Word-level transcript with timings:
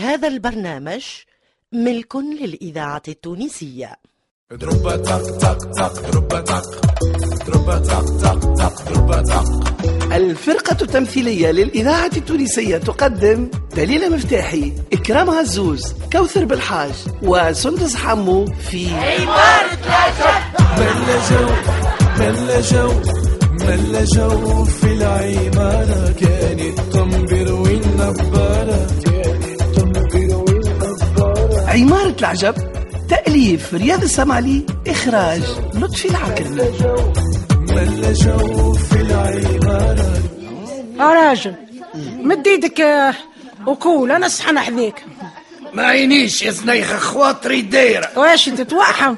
هذا 0.00 0.28
البرنامج 0.28 1.04
ملك 1.72 2.16
للإذاعة 2.16 3.02
التونسية. 3.08 3.96
دروبا 4.50 4.96
تق 4.96 5.38
تق 5.38 5.58
تق 5.58 6.10
دروبا 6.10 6.40
تق. 6.40 6.80
دروبا 7.46 7.78
تق 7.78 8.04
تق 8.22 8.54
تق 8.54 8.92
دروبا 8.92 9.22
تق. 9.22 9.44
الفرقة 10.12 10.76
التمثيلية 10.82 11.50
للإذاعة 11.50 12.10
التونسية 12.16 12.76
تقدم 12.76 13.50
دليلة 13.76 14.08
مفتاحي 14.08 14.72
إكرام 14.92 15.30
عزوز 15.30 15.94
كوثر 16.12 16.44
بالحاج 16.44 16.92
وسندس 17.22 17.96
حمو 17.96 18.46
في 18.46 18.86
ملا 18.86 19.20
جو 21.30 21.48
ملا 22.18 22.60
جو 22.60 22.92
ملا 23.52 24.04
جو 24.04 24.64
في 24.64 24.92
العمارة. 24.92 26.12
كان 26.12 26.60
التنبر 26.60 26.60
والنبارة 26.60 26.60
كان 26.60 26.60
التنبر 26.60 27.52
والنبارة 27.52 29.09
عمارة 31.70 32.16
العجب 32.20 32.54
تأليف 33.10 33.74
رياض 33.74 34.02
السمعلي 34.02 34.66
إخراج 34.88 35.42
لطفي 35.74 36.08
العكرمي 36.08 36.70
ملا 37.50 38.12
جو 38.12 38.72
في 38.72 38.96
العمارة 39.00 40.12
يا 40.98 41.04
راجل 41.04 41.54
مد 42.18 42.46
إيدك 42.48 42.80
آه، 42.80 43.14
وقول 43.66 44.12
أنا 44.12 44.28
صحن 44.28 44.58
حذيك. 44.58 44.94
ما 45.74 45.82
عينيش 45.86 46.42
يا 46.42 46.50
زنيخة 46.50 46.98
خواطري 46.98 47.60
دايرة. 47.62 48.08
واش 48.16 48.48
انت 48.48 48.60
توحم 48.60 49.14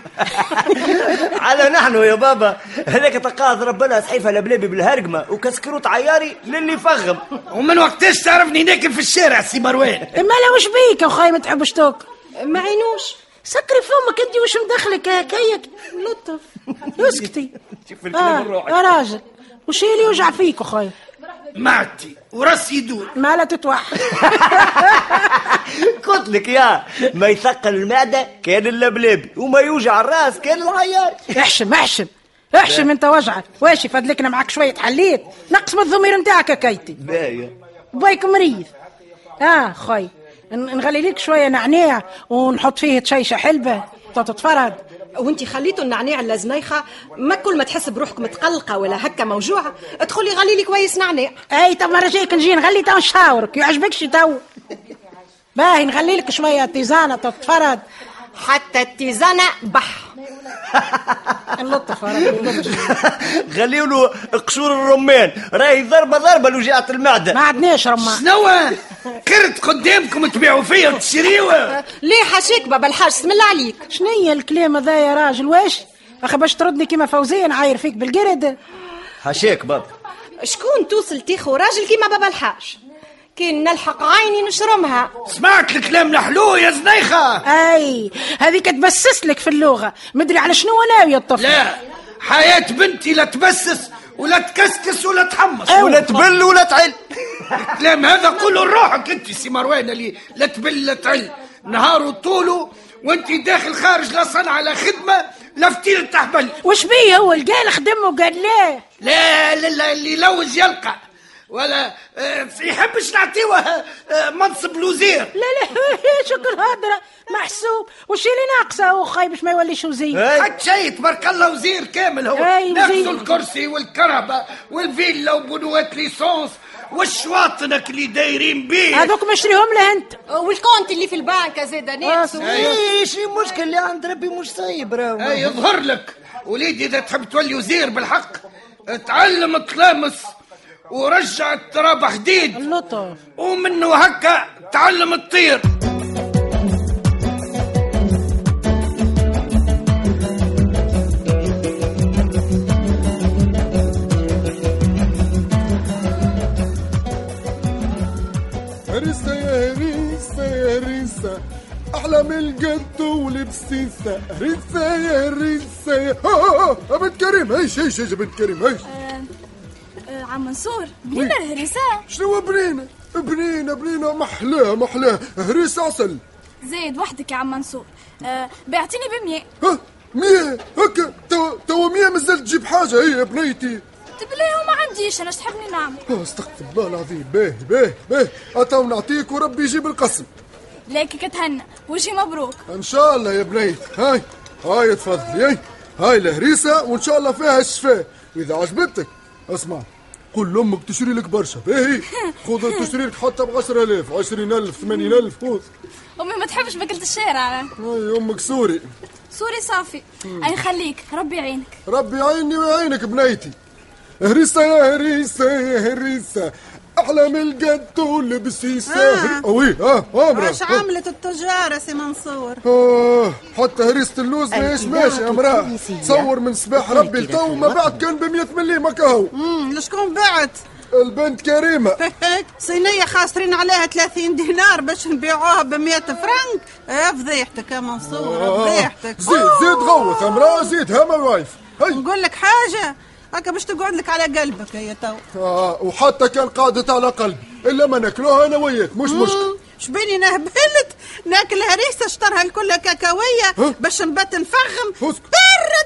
على 1.47 1.69
نحن 1.69 1.95
يا 1.95 2.15
بابا 2.15 2.57
هذاك 2.89 3.13
تقاض 3.13 3.63
ربنا 3.63 4.01
صحيفه 4.01 4.31
لبلابي 4.31 4.67
بالهرقمة 4.67 5.25
وكسكروت 5.31 5.87
عياري 5.87 6.37
للي 6.47 6.79
فغم 6.79 7.19
ومن 7.55 7.79
وقتاش 7.79 8.21
تعرفني 8.23 8.63
ناكل 8.65 8.93
في 8.93 9.01
الشارع 9.01 9.43
سي 9.43 9.61
مروان؟ 9.61 9.99
ما 10.01 10.23
لا 10.23 10.57
وش 10.57 10.65
بيك 10.67 11.03
يا 11.03 11.09
خاي 11.09 11.33
ما 11.33 11.39
تحبش 11.39 11.71
توك؟ 11.73 11.97
ما 12.43 12.61
عينوش. 12.61 13.15
سكري 13.45 13.81
فمك 13.83 14.21
أنت 14.21 14.37
وش 14.45 14.57
مدخلك 14.65 15.09
هكايا 15.09 15.63
لطف. 16.11 16.41
اسكتي. 17.01 17.51
آه 18.15 18.65
يا 18.69 18.83
راجل. 18.83 19.21
وش 19.69 19.83
اللي 19.83 20.05
يوجع 20.05 20.31
فيك 20.31 20.61
يا 20.61 20.65
خاي 20.65 20.91
معدتي 21.57 22.17
ورأسي 22.33 22.75
يدور. 22.77 23.09
ما 23.17 23.37
لا 23.37 23.45
تتوح. 23.45 23.91
قلت 26.07 26.29
لك 26.29 26.49
يا 26.49 26.85
ما 27.15 27.29
يثقل 27.29 27.75
المعدة 27.75 28.27
كان 28.43 28.67
اللبلابي 28.67 29.31
وما 29.37 29.61
يوجع 29.61 30.01
الراس 30.01 30.39
كان 30.39 30.63
العياري 30.63 31.17
احشم 31.39 31.75
احشم. 31.75 32.07
احشم 32.55 32.91
انت 32.91 33.05
وجعك. 33.05 33.45
واش 33.61 33.87
فضلكنا 33.87 34.29
معك 34.29 34.51
شوية 34.51 34.75
حليت 34.75 35.23
نقص 35.51 35.75
من 35.75 35.83
الضمير 35.83 36.17
نتاعك 36.17 36.51
يا 36.51 36.55
كيتي. 36.55 36.97
بايك 37.93 38.25
مريض. 38.25 38.65
آه 39.43 39.73
خوي. 39.73 40.03
ن- 40.03 40.09
نغلي 40.53 41.01
لك 41.01 41.19
شوية 41.19 41.49
نعناع 41.49 42.03
ونحط 42.31 42.79
فيه 42.79 43.03
شيشه 43.05 43.37
حلبة 43.37 43.85
تتفرد 44.15 44.75
وانت 45.19 45.45
خليتوا 45.45 45.85
النعناع 45.85 46.21
اللزنيخة 46.21 46.85
ما 47.17 47.35
كل 47.35 47.57
ما 47.59 47.65
تحس 47.65 47.89
بروحك 47.89 48.21
متقلقة 48.21 48.79
ولا 48.79 49.07
هكا 49.07 49.25
موجوعة 49.25 49.75
ادخلي 50.01 50.31
غلي 50.31 50.57
لي 50.57 50.65
كويس 50.65 50.99
نعناع. 50.99 51.31
أي 51.53 51.75
طب 51.75 51.91
مرة 51.91 52.09
جايك 52.09 52.35
نجي 52.35 52.55
نغلي 52.55 52.83
تو 52.83 52.97
نشاورك 52.97 53.57
يعجبكش 53.57 53.99
تو. 54.01 54.35
باهي 55.57 55.85
نغلي 55.85 56.17
لك 56.17 56.31
شوية 56.31 56.65
تيزانة 56.65 57.17
تتفرد 57.17 57.81
حتى 58.47 58.83
التيزانة 58.83 59.43
بح. 59.63 59.89
نلطف. 61.63 62.05
خليوا 63.57 63.87
له 63.93 64.09
قشور 64.47 64.73
الرمان. 64.73 65.33
راهي 65.53 65.83
ضربة 65.83 66.19
ضربة 66.19 66.49
لوجعه 66.51 66.87
المعدة. 66.91 67.33
ما 67.33 67.41
عدناش 67.41 67.89
رمان 67.89 68.19
شنو؟ 68.19 68.49
كرت 69.29 69.59
قدامكم 69.65 70.27
تبيعوا 70.27 70.63
فيا 70.63 70.89
وتشريوه 70.91 71.85
ليه 72.03 72.25
حاشيك 72.33 72.69
بابا 72.69 72.87
الحاج؟ 72.87 73.07
اسم 73.13 73.31
الله 73.31 73.45
عليك. 73.45 73.77
شنيا 73.89 74.33
الكلام 74.33 74.77
هذا 74.77 74.99
يا 74.99 75.15
راجل؟ 75.15 75.47
واش؟ 75.47 75.81
أخي 76.25 76.37
باش 76.37 76.55
تردني 76.55 76.87
كيما 76.87 77.07
فوزية 77.07 77.47
نعاير 77.47 77.77
فيك 77.77 77.95
بالقرد. 77.95 78.57
حاشاك 79.25 79.67
بابا. 79.67 79.87
شكون 80.45 80.89
توصل 80.91 81.21
تيخو؟ 81.21 81.57
راجل 81.57 81.87
كيما 81.89 82.07
بابا 82.09 82.29
الحاج. 82.29 82.79
كي 83.37 83.53
نلحق 83.53 84.03
عيني 84.03 84.43
نشرمها. 84.43 85.11
سمعت 85.27 85.77
الكلام 85.77 86.11
الحلو 86.11 86.57
يا 86.57 86.71
زنيخة. 86.71 87.37
أي 87.75 88.11
هذيك 88.39 88.67
تبسس 88.67 89.25
لك 89.25 89.39
في 89.39 89.51
اللغة. 89.51 89.95
مدري 90.15 90.39
على 90.39 90.55
شنو 90.55 90.73
ناوي 90.99 91.17
الطفل. 91.17 91.43
لا 91.43 91.77
حياة 92.21 92.73
بنتي 92.73 93.13
لا 93.13 93.25
تبسس 93.25 93.91
ولا 94.19 94.39
تكسكس 94.39 95.07
ولا 95.07 95.23
تحمص. 95.23 95.71
ولا 95.71 96.01
تبل 96.01 96.43
ولا 96.43 96.65
تعل. 96.65 96.93
الكلام 97.73 98.07
هذا 98.07 98.29
قوله 98.29 98.65
لروحك 98.65 99.11
أنت 99.11 99.33
سي 99.33 99.51
مروان 99.51 99.91
اللي 99.91 100.19
لا 100.37 100.47
تبل 100.47 100.87
لا 100.87 100.95
تعل. 100.95 101.31
نهاره 101.65 102.11
طوله 102.11 102.71
وأنت 103.05 103.33
داخل 103.47 103.75
خارج 103.75 104.13
لا 104.13 104.25
صنعة 104.25 104.61
لا 104.61 104.75
خدمة 104.75 105.25
لا 105.57 105.71
فتيل 105.71 106.11
تحبل 106.11 106.49
وش 106.65 106.87
بيه 106.87 107.17
هو؟ 107.17 107.33
اللي 107.33 107.53
قال 107.53 107.73
خدم 107.73 107.99
وقال 108.05 108.43
لا. 108.43 108.81
لا 109.01 109.55
لا 109.55 109.93
اللي 109.93 110.13
يلوج 110.13 110.57
يلقى. 110.57 110.97
ولا 111.53 111.93
آه، 112.19 112.49
يحبش 112.61 113.13
نعطيوه 113.13 113.59
آه، 113.59 114.31
منصب 114.31 114.77
الوزير. 114.77 115.19
لا 115.19 115.33
لا 115.35 115.69
شكر 116.31 116.53
هدرة 116.53 117.01
محسوب. 117.31 117.89
وش 118.09 118.27
اللي 118.27 118.63
ناقصه 118.63 118.91
هو 118.91 119.05
خاي 119.05 119.29
باش 119.29 119.45
ما 119.45 119.51
يوليش 119.51 119.85
وزير؟ 119.85 120.43
حتى 120.43 120.65
شيء 120.65 120.91
تبارك 120.91 121.27
الله 121.27 121.51
وزير 121.53 121.85
كامل 121.85 122.29
هو. 122.29 122.69
نفسه. 122.73 123.11
الكرسي 123.11 123.67
والكرهبة 123.67 124.45
والفيلا 124.71 125.33
وبنوات 125.33 125.95
l'essence 125.97 126.51
والشواطنك 126.93 127.91
اللي 127.91 128.07
دايرين 128.07 128.69
بيه. 128.69 129.03
هذوك 129.03 129.25
مشريهم 129.33 129.75
له 129.75 129.93
أنت. 129.93 130.13
وال 130.31 130.46
compte 130.46 130.91
اللي 130.91 131.09
في 131.09 131.17
البنك 131.17 131.61
زيدا 131.61 131.97
ناس 131.97 132.37
إيش 132.37 133.19
المشكل 133.19 133.63
اللي 133.63 133.77
عند 133.77 134.07
ربي 134.07 134.29
مش 134.29 134.51
صايب 134.51 134.95
راهو. 134.95 135.31
أي 135.31 135.41
يظهر 135.41 135.81
لك. 135.81 136.17
وليدي 136.47 136.87
إذا 136.87 137.01
تحب 137.01 137.25
تولي 137.29 137.55
وزير 137.55 137.91
بالحق 137.91 138.33
تعلم 139.07 139.57
تلامس 139.59 140.15
ورجع 140.93 141.53
التراب 141.53 142.05
حديد. 142.05 142.57
اللطف. 142.57 143.17
ومنه 143.39 143.95
هكا 143.95 144.45
تعلم 144.73 145.17
تطير 145.17 145.61
هريسة 158.89 159.35
يا 159.35 159.73
هريسة 159.73 160.45
يا 160.45 160.79
هريسة 160.79 161.39
أحلى 161.95 162.23
من 162.23 162.33
الجاتو 162.39 163.05
ولبسيسة. 163.27 164.21
هريسة 164.41 164.97
يا 164.97 165.29
هريسة 165.29 165.95
يا 166.03 166.17
آه، 166.25 166.71
آه، 166.91 166.97
بنت 166.97 167.21
كريم 167.25 167.53
هيش 167.53 167.79
هيش 167.79 168.01
هيش 168.01 168.13
بنت 168.13 168.35
كريم 168.39 168.63
هيش. 168.65 168.81
عم 170.33 170.45
منصور 170.45 170.89
بنينا 171.05 171.37
الهريسة. 171.37 171.81
شنو 172.09 172.41
بنينة 172.41 172.87
بنينة 173.15 173.75
بنينة 173.75 174.13
محلاها 174.13 174.75
محلاها 174.75 175.19
هريسة 175.39 175.83
عسل 175.83 176.17
زايد 176.71 176.99
وحدك 176.99 177.31
يا 177.33 177.37
عم 177.37 177.51
منصور. 177.51 177.85
آه، 178.25 178.51
بعتيني 178.69 179.05
بمية. 179.23 179.43
ها؟ 179.63 179.79
مية؟ 180.15 180.59
هكا؟ 180.79 181.15
تو 181.31 181.57
تو 181.69 181.89
مية 181.89 182.09
مازال 182.09 182.45
تجيب 182.45 182.65
حاجة. 182.65 183.03
هي 183.03 183.19
يا 183.19 183.25
بنيتي. 183.25 183.81
تبليه 184.21 184.55
وما 184.63 184.73
عنديش 184.73 185.21
أنا 185.21 185.31
تحبني 185.31 185.71
نعمل؟ 185.71 185.97
آه، 186.11 186.23
استغفر 186.23 186.65
الله 186.71 186.87
العظيم. 186.87 187.25
باهي 187.33 187.55
باهي 187.71 187.93
باهي 188.11 188.29
أتو 188.57 188.83
نعطيك 188.83 189.33
وربي 189.33 189.65
يجيب 189.65 189.87
القسم. 189.87 190.25
ليكي 190.89 191.19
كتهنى. 191.19 191.63
وجهي 191.89 192.13
مبروك. 192.13 192.55
إن 192.75 192.83
شاء 192.83 193.17
الله 193.17 193.33
يا 193.33 193.43
بنيت. 193.43 193.99
هاي 193.99 194.23
هاي 194.65 194.97
تفضلي. 194.97 195.45
هاي 195.45 195.59
هاي 195.99 196.17
الهريسة 196.17 196.83
وإن 196.83 197.01
شاء 197.01 197.19
الله 197.19 197.33
فيها 197.33 197.59
الشفاء 197.59 198.07
واذا 198.37 198.55
عجبتك 198.55 199.07
اسمع. 199.51 199.83
قول 200.35 200.55
لامك 200.55 200.85
تشري 200.89 201.13
لك 201.13 201.29
برشا. 201.29 201.61
باهي. 201.67 202.01
خذ 202.47 202.87
تشري 202.87 203.07
لك 203.07 203.15
حتى 203.15 203.45
ب 203.45 203.57
10000 203.57 204.13
20000 204.13 204.81
80000 204.81 205.41
خذ. 205.41 205.61
أمي 206.21 206.33
ما 206.41 206.47
تحبش 206.47 206.77
باكلة 206.77 207.03
الشارع. 207.03 207.61
هاي 207.61 208.17
أمك 208.19 208.41
سوري. 208.41 208.81
سوري 209.31 209.61
صافي. 209.61 210.03
أي 210.45 210.57
خليك 210.57 211.05
ربي 211.13 211.37
يعينك. 211.37 211.67
ربي 211.89 212.19
يعيني 212.19 212.57
ويعينك 212.57 213.05
بنيتي. 213.05 213.51
هريسة 214.23 214.63
يا 214.63 214.97
هريسة 214.97 215.61
يا 215.61 215.93
هريسة. 215.93 216.53
أحلى 216.99 217.29
من 217.29 217.37
الجاتو 217.37 218.21
لبسيسه 218.21 218.95
آه. 219.01 219.43
أوي 219.45 219.77
آه 219.81 220.05
آه 220.15 220.33
مرا. 220.33 220.47
واش 220.47 220.63
عملت 220.63 221.07
التجارة 221.07 221.79
سي 221.79 221.95
منصور؟ 221.95 222.55
آه 222.67 223.33
حتى 223.59 223.83
هريسة 223.83 224.13
اللوز 224.19 224.55
ماشي 224.55 225.23
يا. 225.23 225.31
مراه. 225.31 225.77
تصور 226.03 226.41
من 226.41 226.55
صباح 226.55 226.91
ربي 226.91 227.21
لتو 227.21 227.55
ما 227.55 227.69
بعد 227.69 227.99
كان 228.03 228.17
ب 228.17 228.25
100 228.25 228.47
مليم 228.57 228.87
هكاهو 228.87 229.27
امم 229.35 229.73
لشكون 229.73 230.15
بعت؟ 230.15 230.51
البنت 231.03 231.41
كريمة. 231.41 231.91
صينية 232.59 233.05
خاسرين 233.05 233.55
عليها 233.55 233.87
30 233.87 234.37
دينار 234.37 234.81
باش 234.81 235.07
نبيعوها 235.07 235.63
ب 235.63 235.75
100 235.75 235.99
فرنك. 236.01 236.63
إيه 236.89 237.11
فضيحتك 237.13 237.71
يا 237.71 237.81
منصور 237.81 238.37
آه. 238.37 238.65
فضيحتك. 238.65 239.21
زيد 239.21 239.33
زيد 239.61 239.79
غوث 239.89 240.23
يا 240.23 240.29
مراه 240.29 240.63
زيد 240.63 240.93
هما 240.93 241.15
وايف 241.15 241.47
هاي. 241.83 241.95
نقول 241.95 242.23
لك 242.23 242.35
حاجة 242.35 242.97
هكا 243.35 243.51
باش 243.51 243.65
تقعد 243.65 243.95
لك 243.95 244.09
على 244.09 244.39
قلبك 244.41 244.77
هي 244.77 244.97
تو. 245.03 245.15
آه 245.41 245.79
وحتى 245.83 246.29
كان 246.29 246.49
قعدت 246.49 246.91
على 246.91 247.09
قلبي. 247.09 247.37
إلا 247.67 247.87
ما 247.87 247.99
ناكلوها 247.99 248.47
أنا 248.47 248.57
وياك 248.57 248.97
مش 248.97 249.11
مشكل 249.11 249.57
شبيني 249.79 250.19
نهبلت 250.19 250.89
ناكل 251.27 251.63
هريسه 251.63 252.09
شطرها 252.09 252.43
الكل 252.43 252.77
كاكاوية 252.77 253.75
باش 253.81 254.03
نبات 254.03 254.35
نفخم. 254.35 254.93
برا 255.01 255.13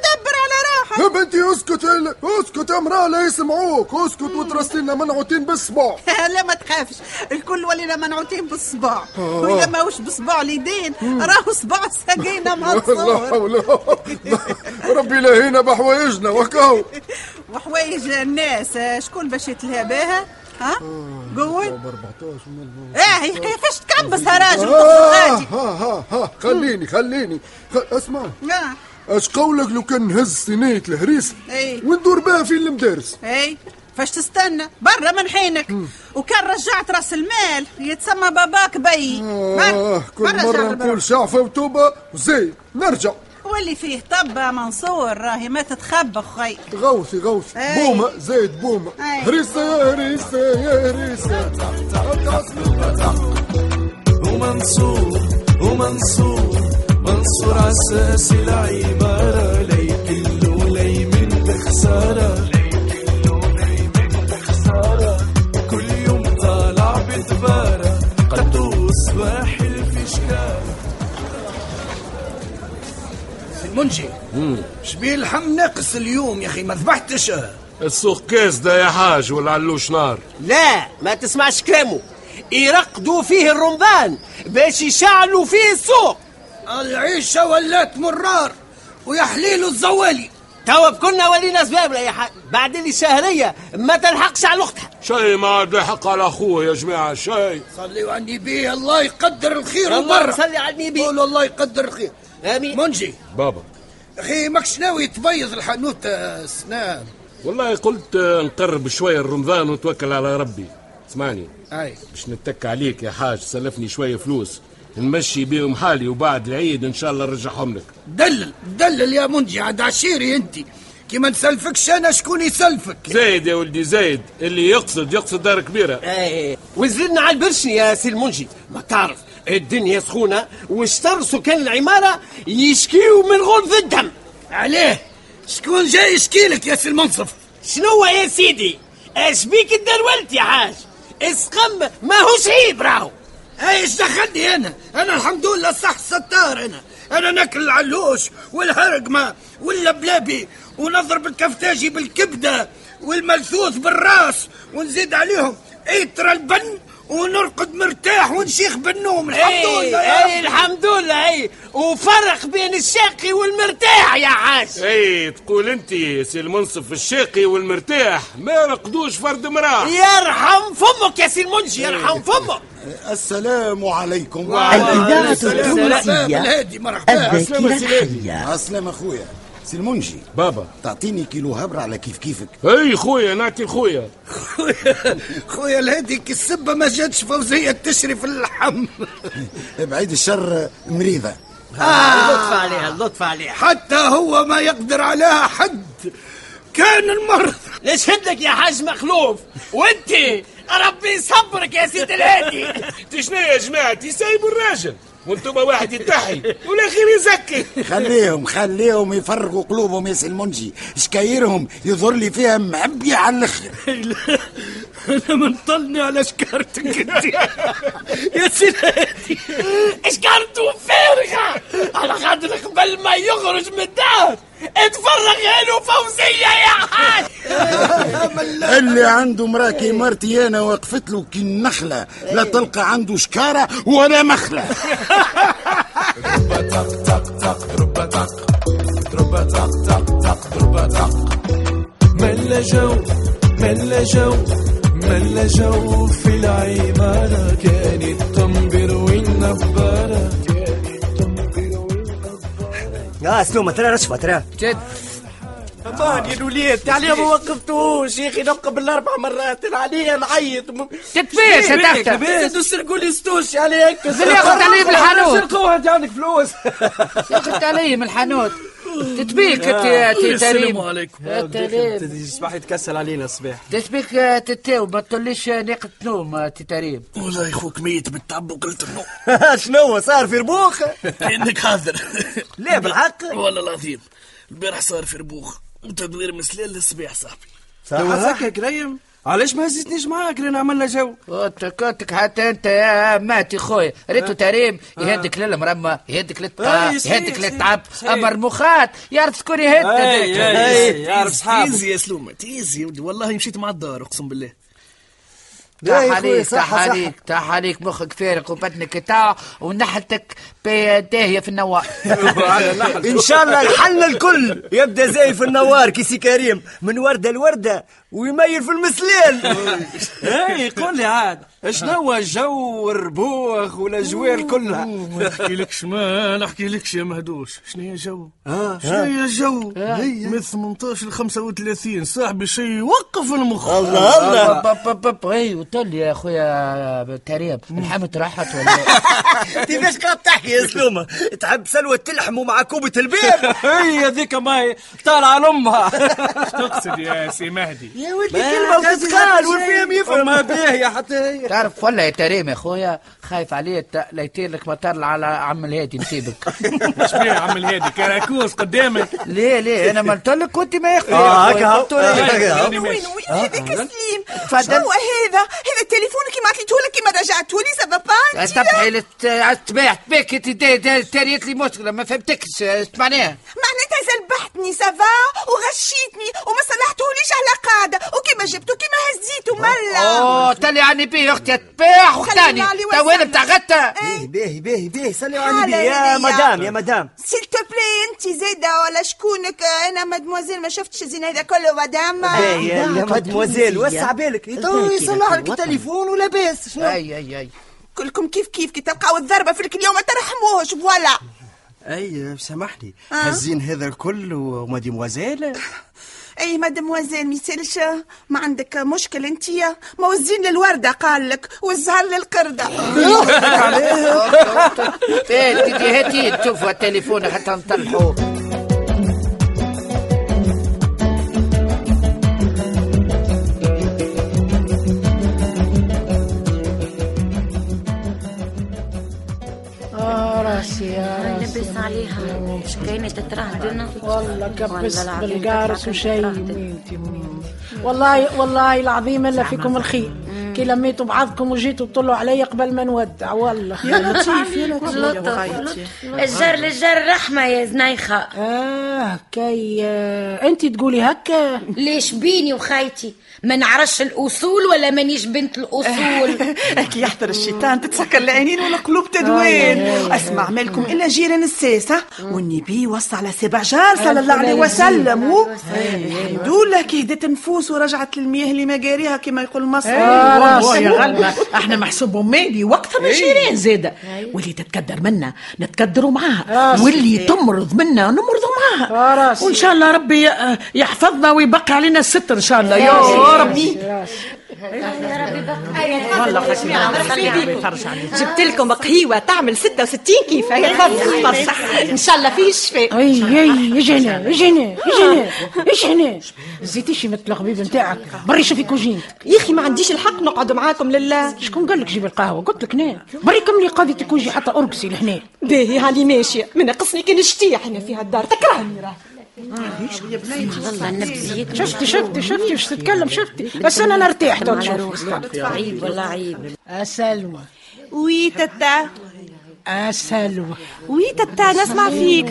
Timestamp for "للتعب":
297.41-297.83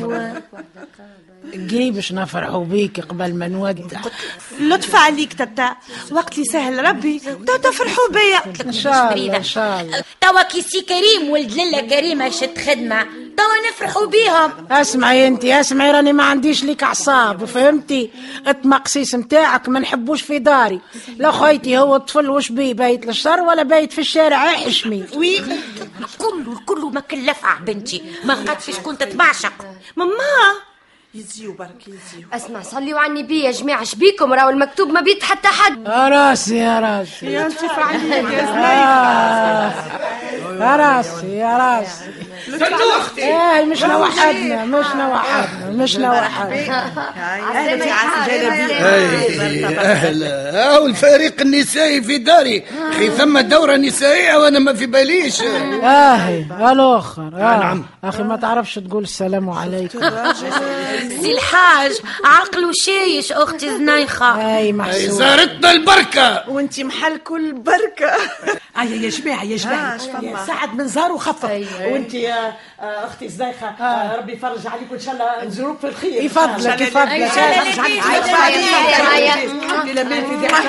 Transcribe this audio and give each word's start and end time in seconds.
قريب 1.53 1.95
باش 1.95 2.11
نفرحوا 2.11 2.65
بيك 2.65 2.99
قبل 2.99 3.35
ما 3.35 3.47
نودع 3.47 3.99
لطف 4.59 4.95
عليك 4.95 5.33
tata 5.33 5.75
وقت 6.11 6.33
اللي 6.33 6.45
سهل 6.45 6.85
ربي 6.85 7.19
تو 7.19 7.55
تفرحوا 7.57 8.09
بيا. 8.09 8.65
إن 8.65 8.71
شاء 8.73 9.13
الله 9.13 9.37
إن 9.37 9.43
شاء 9.43 9.81
الله. 9.81 10.03
توا 10.21 10.43
كيسي 10.43 10.81
كريم 10.81 11.29
ولد 11.29 11.51
لله 11.51 11.81
كريمة 11.81 12.29
شت 12.29 12.57
خدمة. 12.57 13.03
توا 13.37 13.69
نفرحوا 13.69 14.05
بيهم. 14.05 14.67
اسمعي 14.71 15.27
انت 15.27 15.45
اسمعي 15.45 15.91
راني 15.91 16.13
ما 16.13 16.23
عنديش 16.23 16.63
ليك 16.63 16.83
أعصاب 16.83 17.45
فهمتي؟ 17.45 18.11
التمقسيس 18.47 19.15
نتاعك 19.15 19.69
ما 19.69 19.79
نحبوش 19.79 20.21
في 20.21 20.39
داري. 20.39 20.81
لا 21.17 21.31
خيتي 21.31 21.77
هو 21.77 21.95
الطفل 21.95 22.29
وش 22.29 22.51
بيه 22.51 22.73
بايت 22.73 23.05
للشر 23.05 23.41
ولا 23.41 23.63
بايت 23.63 23.93
في 23.93 24.01
الشارع؟ 24.01 24.51
يحشمي 24.51 25.05
وي. 25.15 25.41
كله 26.17 26.59
كله 26.65 26.89
ما 26.89 26.99
كلفع 27.01 27.59
بنتي. 27.59 28.01
ما 28.23 28.33
لقاتش 28.33 28.69
شكون 28.69 28.97
تتبعشق 28.97 29.53
ماما! 29.95 30.74
يزيو 31.15 31.53
برك 31.53 31.87
يزيو 31.87 32.27
اسمع 32.33 32.61
صليوا 32.61 32.99
على 32.99 33.13
النبي 33.13 33.39
يا 33.43 33.51
جماعة 33.51 33.83
شبيكم 33.83 34.33
راهو 34.33 34.49
المكتوب 34.49 34.89
ما 34.89 35.01
بيت 35.01 35.23
حتى 35.23 35.47
حد 35.47 35.87
يا 35.87 36.07
راسي 36.07 36.57
يا 36.57 36.79
راسي 36.79 37.25
يا 37.25 37.45
انت 37.45 37.59
فعليك 37.59 38.25
آه. 38.43 39.73
يا 40.59 40.75
راسي 40.75 41.37
يا 41.37 41.57
راسي 41.57 42.05
إيه 43.17 43.65
مش 43.65 43.83
نوحدنا 43.83 44.65
مش 44.65 44.85
نوحدنا 44.95 45.69
مش 45.69 45.97
نوحدنا 45.97 46.91
أهلا 47.51 47.85
أهلا 47.93 49.91
أهلا 49.91 50.77
والفريق 50.77 51.41
النسائي 51.41 52.01
في 52.01 52.17
داري 52.17 52.63
أخي 52.91 53.09
ثم 53.09 53.39
دوره 53.39 53.75
نسائيه 53.75 54.35
وأنا 54.37 54.59
ما 54.59 54.73
في 54.73 54.85
باليش 54.85 55.41
اهي 55.41 56.45
الآخر 56.71 57.21
آه. 57.33 57.57
نعم. 57.59 57.85
أخي 58.03 58.23
ما 58.23 58.35
تعرفش 58.35 58.75
تقول 58.75 59.03
السلام 59.03 59.49
عليكم 59.49 59.99
سي 61.09 61.31
الحاج 61.31 61.91
عقل 62.25 62.65
وشايش 62.65 63.31
أختي 63.31 63.69
زنيخه 63.69 64.57
اي 64.57 64.75
أي 64.93 65.09
زارتنا 65.09 65.71
البركه 65.71 66.49
وانت 66.49 66.79
محل 66.79 67.17
كل 67.17 67.53
بركه 67.53 68.11
هيا 68.75 68.95
يا 68.95 69.09
جماعة 69.09 69.43
يا 69.43 69.57
جماعة 69.57 69.95
آه،. 69.95 70.45
سعد 70.47 70.75
من 70.75 70.87
زار 70.87 71.11
وخفف. 71.11 71.45
وانت 71.81 72.13
يا 72.13 72.53
آه، 72.79 73.05
أختي 73.05 73.29
زديخه 73.29 73.67
آه، 73.67 74.15
ربي 74.15 74.33
يفرج 74.33 74.67
عليك 74.67 74.91
وان 74.91 74.99
شاء 74.99 75.13
الله 75.13 75.45
نزوروك 75.45 75.79
في 75.79 75.87
الخير 75.87 76.23
يفضلك 76.23 76.81
يفضلك 76.81 76.81
يفرج 76.81 77.07
عليك 77.07 77.31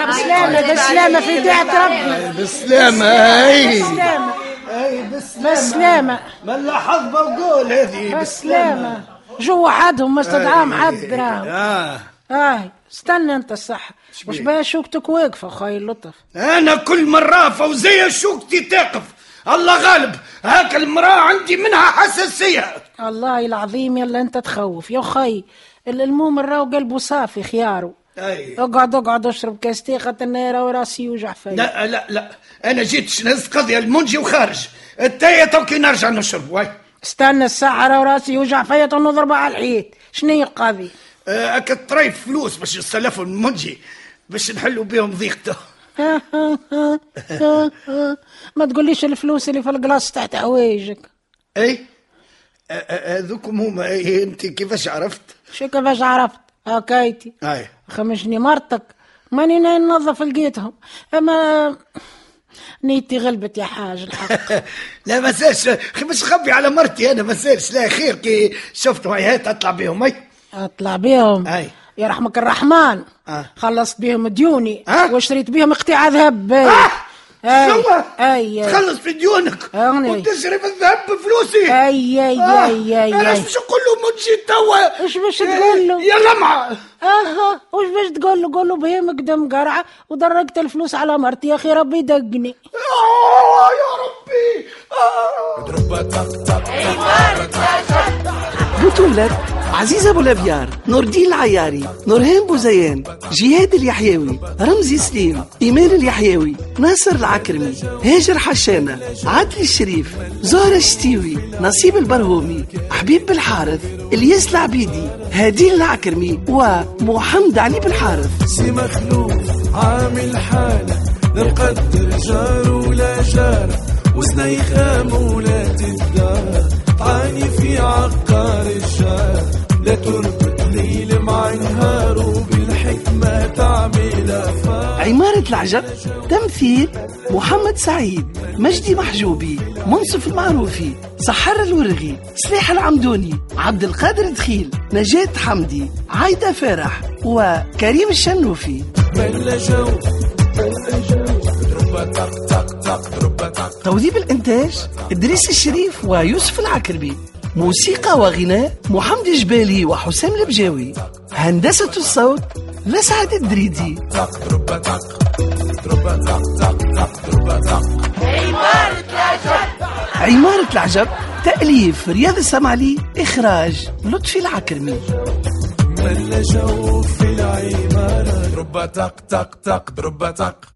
بسلامة 0.09 0.73
بسلامة 0.73 1.21
في 1.21 1.41
داعة 1.41 1.87
ربي 1.87 2.39
بالسلامة 2.39 3.05
هاي 3.05 3.83
بسلامة 3.83 4.35
هاي 4.69 5.03
بالسلامة 5.03 5.53
بسلامة 5.53 6.21
من 6.45 6.71
حظ 6.71 7.15
وقول 7.15 7.73
هذه 7.73 8.21
بسلامة 8.21 9.16
جو 9.41 9.65
وحدهم 9.65 10.15
ما 10.15 10.21
استدعاهم 10.21 10.75
حد 10.75 11.05
راهم 11.05 11.49
آه. 11.49 12.01
هاي 12.31 12.71
استنى 12.93 13.37
انت 13.37 13.53
الصح. 13.53 13.91
وش 14.27 14.39
بها 14.39 14.63
شوكتك 14.63 15.09
واقفة 15.09 15.49
خاي 15.49 15.77
اللطف 15.77 16.15
أنا 16.37 16.75
كل 16.77 17.07
مرة 17.07 17.49
فوزية 17.51 18.09
شوكتي 18.09 18.61
تقف. 18.61 19.03
الله 19.49 19.77
غالب 19.81 20.15
هاك 20.45 20.77
المرأة 20.77 21.21
عندي 21.21 21.57
منها 21.57 21.91
حساسية. 21.91 22.75
الله 23.01 23.47
العظيم 23.47 23.97
يلا 23.97 24.21
انت 24.21 24.39
تخوف. 24.39 24.91
يا 24.91 25.01
خي 25.01 25.45
المهم 25.89 26.39
الراو 26.39 26.65
قلبه 26.65 26.99
صافي 26.99 27.43
خياره. 27.43 27.95
أي. 28.19 28.57
اقعد 28.59 28.95
اقعد 28.95 29.27
اشرب 29.27 29.59
كاس 29.59 29.83
تي 29.83 29.99
خاطر 29.99 30.25
أنا 30.25 30.63
وراسي 30.63 31.03
يوجع 31.03 31.33
فيا. 31.33 31.51
لا 31.51 31.87
لا 31.87 32.07
لا. 32.09 32.31
أنا 32.65 32.83
جيت 32.83 33.25
نهز 33.25 33.49
قضية 33.49 33.79
المنجي 33.79 34.19
وخارج. 34.19 34.69
التاية 35.01 35.45
توكي 35.45 35.79
نرجع 35.79 36.11
نشرب. 36.11 36.51
واي. 36.51 36.73
استنى 37.05 37.45
الساعة 37.45 38.05
راسي 38.05 38.33
يوجع 38.33 38.63
فيا 38.63 38.87
تنضرب 38.87 39.33
على 39.33 39.53
الحيط. 39.53 39.87
شنو 40.13 40.31
هي 40.31 40.43
القضية؟ 40.43 40.89
آه، 41.29 41.57
اكد 41.57 41.87
طريف 41.87 42.25
فلوس 42.25 42.57
باش 42.57 42.79
نسلفوا 42.79 43.25
المنجي 43.25 43.79
باش 44.31 44.51
نحلوا 44.51 44.85
بهم 44.85 45.11
ضيقته. 45.11 45.57
ما 48.57 48.67
تقوليش 48.67 49.05
الفلوس 49.05 49.49
اللي 49.49 49.63
في 49.63 49.71
القلاص 49.71 50.13
تحت 50.13 50.37
حوايجك. 50.37 51.11
أي؟ 51.57 51.87
آه، 52.71 52.75
آه، 52.75 53.19
هذوكم 53.19 53.61
هما. 53.61 53.95
أنت 53.97 54.47
كيفاش 54.47 54.89
عرفت؟ 54.89 55.21
شو 55.53 55.69
كيفاش 55.69 56.03
عرفت؟ 56.03 56.41
هكايتي 56.67 57.33
اي 57.43 57.69
خمشني 57.89 58.39
مرتك. 58.39 58.83
ماني 59.33 59.59
ننظف 59.59 60.23
لقيتهم. 60.23 60.73
أما 61.15 61.77
نيتي 62.85 63.19
غلبت 63.19 63.59
يا 63.59 63.65
حاج 63.65 64.03
الحق. 64.03 64.53
لا 65.07 65.21
ما 65.21 65.33
سالش 65.33 65.69
مش 66.11 66.25
خبي 66.25 66.53
على 66.53 66.71
مرتي 66.71 67.13
أنا 67.13 67.23
ما 67.23 67.35
سالش 67.35 67.73
لا 67.73 67.89
خير 67.89 68.15
كي 68.15 68.55
شفت 68.73 69.07
هيهات 69.07 69.49
أطلع 69.49 69.71
بهم 69.71 70.03
أي. 70.03 70.15
أطلع 70.55 70.97
بيهم 70.97 71.47
أي. 71.47 71.71
يرحمك 71.99 72.39
الرحمن 72.39 73.03
آه. 73.29 73.51
خلصت 73.57 74.01
بيهم 74.01 74.29
ديوني 74.29 74.85
آه. 74.89 75.13
وشريت 75.13 75.51
بيهم 75.51 75.73
قطيع 75.73 76.09
ذهب 76.09 76.53
آه. 76.53 76.91
اي 77.47 77.73
شو 77.73 77.91
اي 78.21 78.65
اي 78.65 78.73
تخلص 78.73 78.99
في 78.99 79.13
ديونك 79.13 79.75
أغني. 79.75 80.11
وتشري 80.11 80.59
في 80.59 80.67
الذهب 80.67 80.99
بفلوسي 81.09 81.73
اي 81.73 82.29
اي 82.29 82.41
آه. 82.41 82.67
اي 82.67 83.05
اي 83.05 83.15
أنا 83.15 83.33
اي 83.33 83.41
باش 83.41 83.57
نقول 83.57 83.81
له 83.87 84.11
منجي 84.11 84.37
توا 84.49 85.01
إيش 85.03 85.19
باش 85.19 85.39
تقول 85.39 85.89
له؟ 85.89 86.03
يا 86.03 86.15
لمعه 86.35 86.77
أها 87.03 87.61
وش 87.73 87.87
باش 87.87 88.19
تقول 88.21 88.43
له 88.43 88.51
قول 88.55 88.69
له 88.69 88.77
بهيمك 88.77 89.21
دم 89.21 89.49
قرعه 89.49 89.85
ودرجت 90.11 90.59
الفلوس 90.59 90.95
على 90.95 91.19
مرتي 91.19 91.49
يا 91.49 91.55
أخي 91.55 91.73
ربي 91.73 91.99
يدقني 91.99 92.55
آه 92.75 93.71
يا 93.71 93.91
ربي 94.03 94.67
بطولة 98.87 99.31
عزيز 99.73 100.07
أبو 100.07 100.21
الأبيار 100.21 100.69
نور 100.89 101.03
الدين 101.03 101.27
العياري 101.27 101.89
نورهان 102.07 102.47
بوزيان 102.47 103.03
جهاد 103.33 103.75
اليحيوي 103.75 104.41
رمزي 104.61 104.99
سليم 104.99 105.45
إيمان 105.63 105.91
اليحيوي 105.91 106.57
ناصر 106.79 107.15
العكرمي 107.15 107.75
هاجر 108.05 108.39
حشانة 108.39 108.99
عادل 109.25 109.61
الشريف 109.61 110.17
زهرة 110.43 110.77
الشتيوي 110.77 111.37
نصيب 111.61 111.97
البرهومي 111.97 112.65
حبيب 112.91 113.27
بالحارث 113.27 113.81
إلياس 114.13 114.51
العبيدي 114.51 115.09
هادين 115.33 115.73
العكرمي 115.75 116.41
ومحمد 116.49 117.59
علي 117.59 117.81
بالحارث. 117.81 118.31
سي 118.47 118.71
مخلوق 118.71 119.33
عامل 119.75 120.37
حالة 120.37 121.03
نقدر 121.37 122.17
جار 122.27 122.73
ولا 122.73 123.23
جار 123.23 123.69
وزنيخة 124.17 125.03
مولات 125.03 125.81
الدار 125.81 126.69
تعاني 126.99 127.45
في 127.45 127.79
عقار 127.79 128.67
الشار 128.67 129.43
لا 129.83 129.95
تربط 129.95 130.61
ليل 130.61 131.19
مع 131.19 131.51
نهار 131.55 132.19
وبالحكمة 132.19 133.47
تعمل 133.47 134.43
عمارة 134.99 135.45
العجب 135.49 135.85
تمثيل 136.31 136.89
محمد 137.31 137.77
سعيد 137.77 138.27
مجدي 138.59 138.95
محجوبي 138.95 139.59
منصف 139.87 140.27
المعروفي 140.27 140.91
سحر 141.19 141.63
الورغي 141.63 142.17
سلاح 142.37 142.71
العمدوني 142.71 143.35
عبد 143.57 143.85
القادر 143.85 144.31
دخيل 144.31 144.71
نجاة 144.93 145.29
حمدي 145.37 145.91
عايدة 146.11 146.53
فرح 146.53 147.01
وكريم 147.25 148.09
الشنوفي. 148.11 148.83
ملا 149.17 149.57
جو 149.57 149.85
ملا 150.57 150.99
جو 151.11 151.25
تربة 151.71 152.05
توظيف 153.85 154.17
الإنتاج 154.17 154.89
إدريس 155.13 155.51
الشريف 155.51 156.05
ويوسف 156.05 156.61
العكربي 156.61 157.17
موسيقى 157.57 158.19
وغناء 158.19 158.73
محمد 158.91 159.25
جبالي 159.25 159.85
وحسام 159.85 160.35
البجاوي. 160.35 160.93
هندسة 161.33 161.91
الصوت 161.97 162.43
لسعد 162.87 163.33
الدريدي. 163.33 163.99
عمارة 170.15 170.69
العجب 170.73 171.09
تأليف 171.45 172.09
رياض 172.09 172.37
السمعلي 172.37 172.97
إخراج 173.19 173.89
لطفي 174.05 174.39
العكرمي 174.39 175.01
ملا 175.99 176.43
جو 176.43 177.03
في 177.03 177.25
العمارة. 177.25 178.49
تربة 178.55 178.87
تق 178.87 179.15
تق 179.29 179.55
تق 179.55 179.91
تربة 179.97 180.31
تق 180.31 180.76